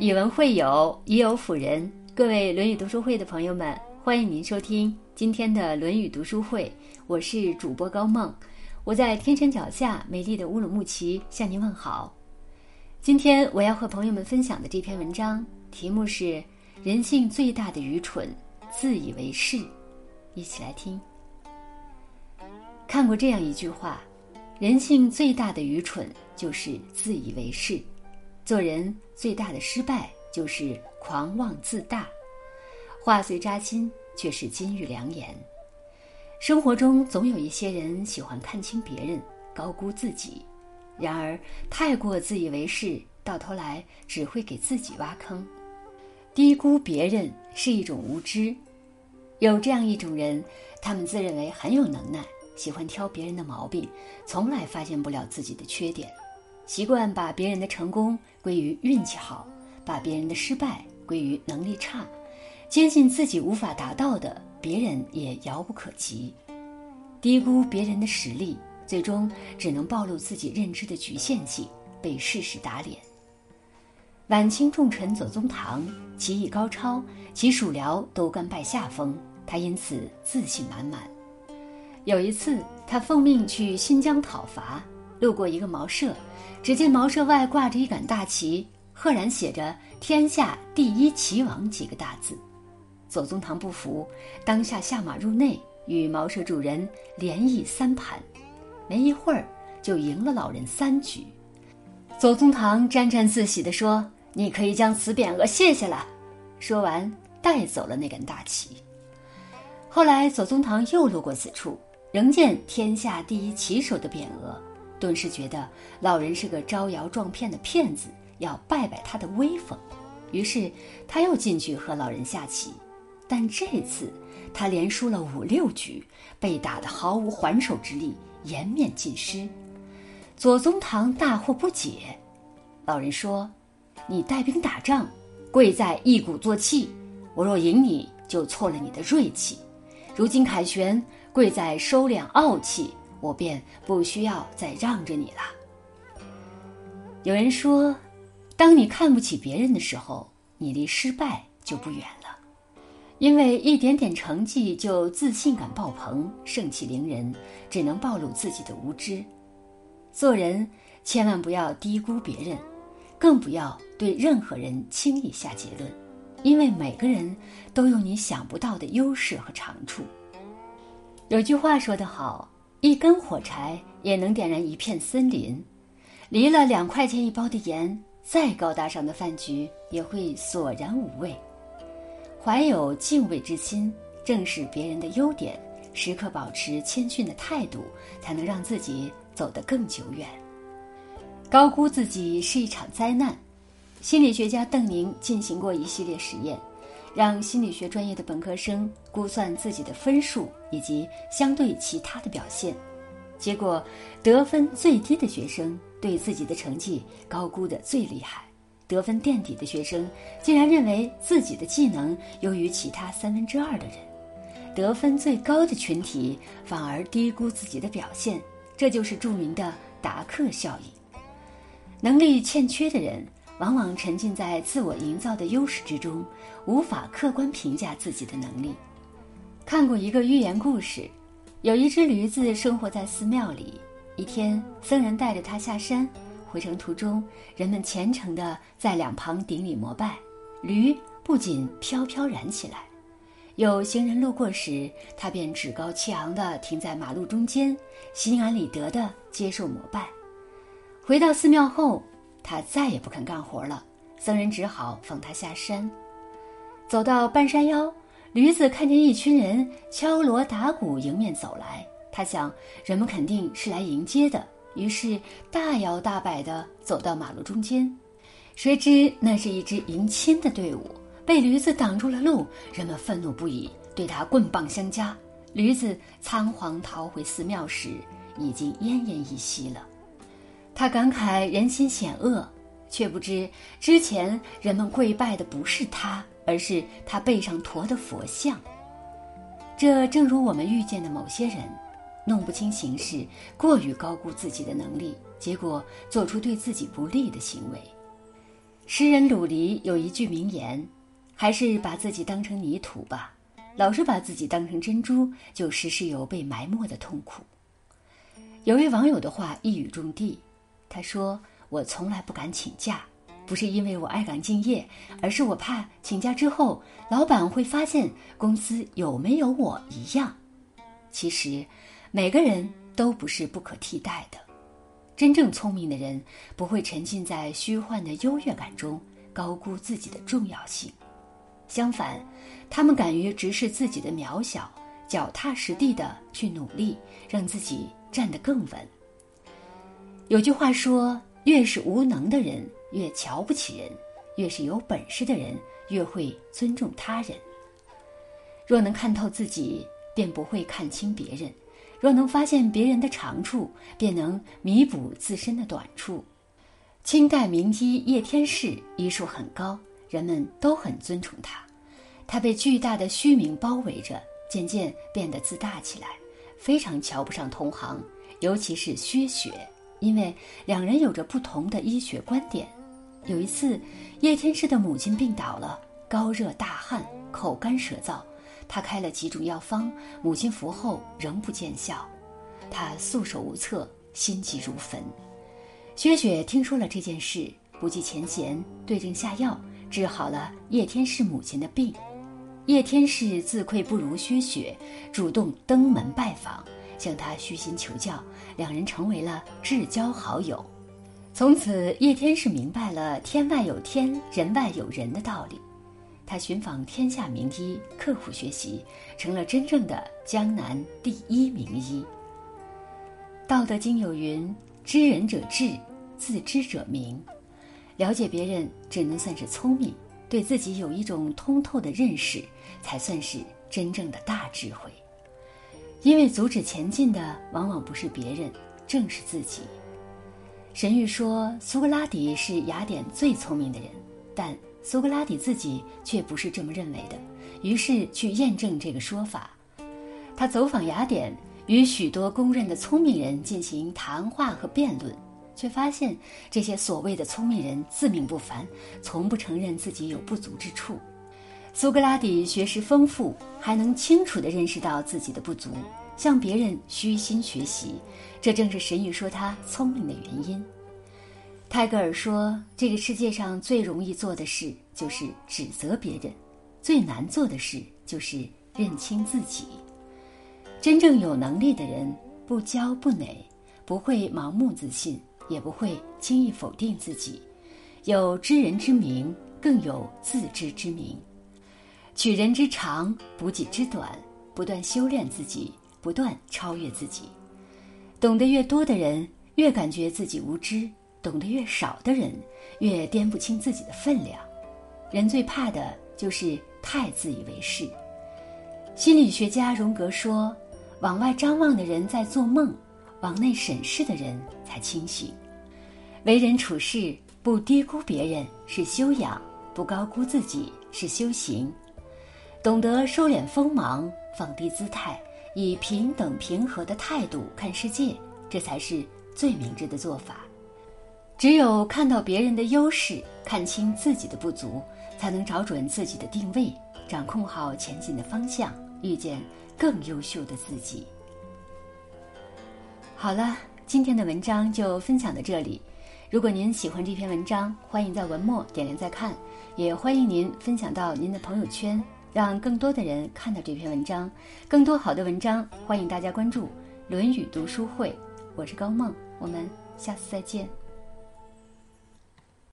[0.00, 1.92] 以文会友，以友辅人。
[2.14, 6.72] 各位《论语》读书会的朋友们，欢迎您收听今天的《论语》读书会。
[7.06, 8.34] 我是主播高梦，
[8.82, 12.16] 我在天山脚下美丽的乌鲁木齐向您问好。
[13.02, 16.42] 今天我要和朋友们分享的这篇文章题目是
[16.82, 18.34] “人性最大的愚蠢，
[18.72, 19.58] 自以为是”。
[20.32, 20.98] 一起来听。
[22.88, 24.00] 看过这样一句话
[24.58, 27.78] ：“人性最大的愚蠢就是自以为是。”
[28.50, 32.08] 做人最大的失败就是狂妄自大，
[33.00, 35.32] 话虽扎心，却是金玉良言。
[36.40, 39.22] 生活中总有一些人喜欢看清别人，
[39.54, 40.44] 高估自己，
[40.98, 41.38] 然而
[41.70, 45.46] 太过自以为是，到头来只会给自己挖坑。
[46.34, 48.52] 低估别人是一种无知。
[49.38, 50.42] 有这样一种人，
[50.82, 52.24] 他们自认为很有能耐，
[52.56, 53.88] 喜欢挑别人的毛病，
[54.26, 56.10] 从来发现不了自己的缺点。
[56.66, 59.46] 习惯把别人的成功归于运气好，
[59.84, 62.06] 把别人的失败归于能力差，
[62.68, 66.32] 坚信自己无法达到的，别人也遥不可及。
[67.20, 71.68] 低估别人的实力，最终只能暴露自己认知的局限性，
[72.00, 72.96] 被事实打脸。
[74.28, 77.02] 晚清重臣左宗棠棋艺高超，
[77.34, 81.02] 其属僚都甘拜下风，他因此自信满满。
[82.04, 84.82] 有一次，他奉命去新疆讨伐。
[85.20, 86.14] 路过一个茅舍，
[86.62, 92.36] 只见茅舍外挂着一杆大旗，赫然写着“天下第一棋王”几个大字。
[93.08, 94.08] 左宗棠不服，
[94.44, 98.18] 当下下马入内，与茅舍主人连议三盘，
[98.88, 99.46] 没一会儿
[99.82, 101.26] 就赢了老人三局。
[102.18, 106.06] 左宗棠沾沾自喜地说：“你可以将此匾额卸下了。”
[106.60, 107.12] 说完，
[107.42, 108.76] 带走了那杆大旗。
[109.88, 111.78] 后来，左宗棠又路过此处，
[112.12, 114.58] 仍见“天下第一棋手”的匾额。
[115.00, 115.66] 顿时觉得
[116.00, 119.76] 老人是个招摇撞骗的骗子，要败败他的威风。
[120.30, 120.70] 于是
[121.08, 122.72] 他又进去和老人下棋，
[123.26, 124.12] 但这次
[124.54, 126.06] 他连输了五六局，
[126.38, 129.48] 被打得毫无还手之力，颜面尽失。
[130.36, 132.16] 左宗棠大惑不解。
[132.84, 133.50] 老人说
[134.06, 135.08] ：“你带兵打仗，
[135.50, 136.90] 贵在一鼓作气。
[137.34, 139.58] 我若赢你，就挫了你的锐气。
[140.14, 141.02] 如今凯旋，
[141.32, 145.42] 贵在收敛傲气。”我便不需要再让着你了。
[147.22, 147.94] 有人说，
[148.56, 152.36] 当你看不起别人的时候，你离失败就不远了。
[153.18, 157.34] 因为一点点成绩就自信感爆棚、盛气凌人，
[157.68, 159.22] 只能暴露自己的无知。
[160.10, 160.66] 做人
[161.04, 162.56] 千万不要低估别人，
[163.18, 165.92] 更不要对任何人轻易下结论，
[166.42, 167.36] 因为每个人
[167.74, 170.02] 都有你想不到的优势和长处。
[171.28, 172.49] 有句话说得好。
[172.80, 175.62] 一根火柴也能点燃一片森林，
[176.30, 181.36] 离了两块钱一包的盐，再高大上的饭局也会索然无味。
[182.42, 183.92] 怀有敬畏之心，
[184.24, 185.60] 正视别人的优点，
[185.92, 187.80] 时刻保持谦逊的态度，
[188.18, 190.26] 才能让自己走得更久远。
[191.50, 193.36] 高估自己是一场灾难。
[194.00, 196.58] 心理学家邓宁进行过一系列实验。
[197.14, 202.74] 让心理学专业的本科生估算自己的分数以及相对其他的表现，
[203.38, 203.82] 结果
[204.22, 208.44] 得分最低的学生对自己的成绩高估的最厉害，
[208.86, 210.08] 得分垫底的学生
[210.40, 213.96] 竟然认为自己的技能优于其他三分之二的人，
[214.74, 218.40] 得分最高的群体反而低估自己的表现，
[218.76, 220.90] 这就是著名的达克效应。
[222.00, 223.26] 能力欠缺的人。
[223.60, 226.24] 往往沉浸在自我营造的优势之中，
[226.64, 228.74] 无法客观评价自己的能力。
[229.66, 231.06] 看过一个寓言故事，
[231.60, 233.78] 有一只驴子生活在寺庙里。
[234.16, 236.08] 一天，僧人带着它下山，
[236.48, 237.22] 回程途中，
[237.54, 240.16] 人们虔诚地在两旁顶礼膜拜，
[240.62, 242.78] 驴不仅飘飘然起来。
[243.56, 247.76] 有行人路过时，它便趾高气昂地停在马路中间，
[248.14, 250.08] 心安理得地接受膜拜。
[251.04, 252.02] 回到寺庙后。
[252.50, 253.84] 他再也不肯干活了，
[254.18, 255.88] 僧人只好放他下山。
[256.88, 257.94] 走到半山腰，
[258.32, 262.52] 驴子看见一群人敲锣打鼓迎面走来，他想
[262.84, 264.44] 人们肯定是来迎接的，
[264.74, 265.16] 于是
[265.48, 267.88] 大摇大摆地走到马路中间。
[268.56, 270.90] 谁知那是一支迎亲的队伍，
[271.24, 272.44] 被驴子挡住了路，
[272.74, 275.16] 人们愤怒不已，对他棍棒相加。
[275.52, 277.90] 驴子仓皇逃回寺庙时，
[278.36, 279.86] 已经奄奄一息了。
[280.74, 282.48] 他感慨人心险恶，
[282.88, 288.58] 却不知之前人们跪拜的不是他，而是他背上驮的佛像。
[289.76, 291.58] 这正如我们遇见的某些人，
[292.26, 293.26] 弄不清形势，
[293.56, 297.78] 过于高估自己的能力，结果做出对自己不利的行为。
[298.86, 300.86] 诗人鲁黎有一句名言
[301.34, 303.32] ：“还是把自己当成泥土吧，
[303.76, 307.42] 老是把自己当成珍珠，就时时有被埋没的痛苦。”
[308.64, 310.38] 有位网友的话一语中的，
[310.90, 311.40] 他说
[311.70, 313.02] ：“我从来不敢请假，
[313.46, 314.84] 不是因为我爱岗敬业，
[315.22, 320.36] 而是我怕请假之后，老板会发现公司有没有我一样。”
[321.12, 321.64] 其实，
[322.10, 324.38] 每个人都不是不可替代的。
[325.16, 326.20] 真正聪明的人
[326.56, 329.00] 不会沉浸在虚幻的优越感中，
[329.32, 330.92] 高估自己的重要性。
[331.68, 332.20] 相反，
[332.68, 334.68] 他们敢于直视自己的渺小，
[335.06, 336.98] 脚踏实地的去努力，
[337.28, 338.88] 让自己站得更稳。
[340.30, 343.88] 有句话说：“越是无能的人，越瞧不起人；
[344.36, 347.36] 越是有本事的人，越会尊重他人。”
[348.64, 349.84] 若能看透自己，
[350.14, 351.52] 便不会看清别人。
[351.98, 353.68] 若能发现别人的长处，
[353.98, 356.24] 便能弥补自身的短处。
[357.02, 359.76] 清代名医叶天士医术很高，
[360.08, 361.60] 人们都很尊崇他。
[362.28, 366.06] 他被巨大的虚名包围着，渐渐变得自大起来，
[366.56, 368.00] 非常瞧不上同行，
[368.38, 369.50] 尤其是薛雪，
[370.00, 370.34] 因为
[370.66, 372.68] 两人有着不同的医学观点。
[373.26, 373.80] 有一次，
[374.20, 378.18] 叶天士的母亲病倒了，高热大汗，口干舌燥。
[378.66, 379.92] 他开了几种药方，
[380.22, 382.06] 母亲服后仍不见效，
[382.70, 385.02] 他束手无策，心急如焚。
[385.96, 389.60] 薛雪听说了这件事，不计前嫌，对症下药，
[389.90, 391.92] 治好了叶天士母亲的病。
[392.66, 394.76] 叶天士自愧不如薛雪，
[395.12, 396.64] 主动登门拜访，
[397.00, 398.22] 向他虚心求教，
[398.58, 400.64] 两人成为了至交好友。
[401.32, 405.58] 从此，叶天士明白了“天外有天，人外有人”的道理。
[406.26, 408.84] 他寻访天下名医，刻苦学习，
[409.16, 412.04] 成了真正的江南第一名医。
[413.48, 414.54] 《道德经》有云
[414.84, 415.72] ：“知人者智，
[416.18, 417.20] 自知者明。”
[417.96, 419.94] 了解别人只能算是聪明，
[420.28, 422.44] 对自己有一种通透的认识，
[422.82, 423.38] 才算是
[423.70, 424.90] 真正的大智慧。
[426.02, 428.50] 因为阻止前进的往往不是别人，
[428.86, 429.62] 正是自己。
[430.72, 433.88] 神谕说，苏格拉底是雅典最聪明的人，
[434.34, 434.56] 但。
[434.82, 437.18] 苏格拉底自己却不是这么认为的，
[437.60, 439.50] 于是去验证这个说法。
[440.34, 441.36] 他走访雅典，
[441.66, 445.14] 与许多公认的聪明人进行谈话和辩论，
[445.54, 446.16] 却发现
[446.50, 448.66] 这些所谓的聪明人自命不凡，
[449.02, 450.98] 从不承认自己有不足之处。
[451.72, 455.70] 苏格拉底学识丰富，还能清楚地认识到自己的不足，
[456.16, 457.94] 向别人虚心学习，
[458.40, 460.62] 这正是神谕说他聪明的原因。
[461.68, 466.32] 泰戈尔说：“这个世界上最容易做的事就是指责别人，
[466.82, 468.44] 最难做的事就是
[468.76, 469.66] 认清自己。
[470.80, 472.12] 真正有能力的人，
[472.46, 473.36] 不骄不馁，
[473.86, 477.40] 不会盲目自信，也不会轻易否定自己，
[478.04, 481.16] 有知人之明，更有自知之明。
[482.14, 484.10] 取人之长，补己之短，
[484.54, 487.28] 不断修炼自己，不断超越自己。
[488.20, 490.88] 懂得越多的人，越感觉自己无知。”
[491.22, 492.32] 懂得越少的人，
[492.78, 494.40] 越掂不清自己的分量。
[495.10, 497.86] 人最怕的就是太自以为是。
[498.96, 500.56] 心理学家荣格说
[501.00, 502.74] ：“往外张望的人在做梦，
[503.20, 505.30] 往内审视的人才清醒。”
[506.24, 509.38] 为人处事不低估别人是修养，
[509.74, 511.70] 不高估自己是修行。
[512.62, 515.18] 懂得收敛锋芒，放低姿态，
[515.54, 518.14] 以平等平和的态度看世界，
[518.50, 519.02] 这才是
[519.34, 520.40] 最明智的做法。
[521.38, 524.82] 只有看到别人的优势，看清自己的不足，
[525.18, 526.70] 才能找准自己的定位，
[527.08, 529.40] 掌控好前进的方向，遇见
[529.78, 531.06] 更优秀的自己。
[533.16, 535.80] 好了，今天的文章就分享到这里。
[536.28, 539.34] 如果您喜欢这篇文章，欢迎在文末点亮再看，
[539.76, 544.30] 也欢迎您分享到您的朋友圈，让更多的人看到这篇文章。
[544.68, 546.64] 更多好的文章，欢迎大家关注
[547.08, 548.10] 《论语读书会》。
[548.54, 550.79] 我是高梦，我们下次再见。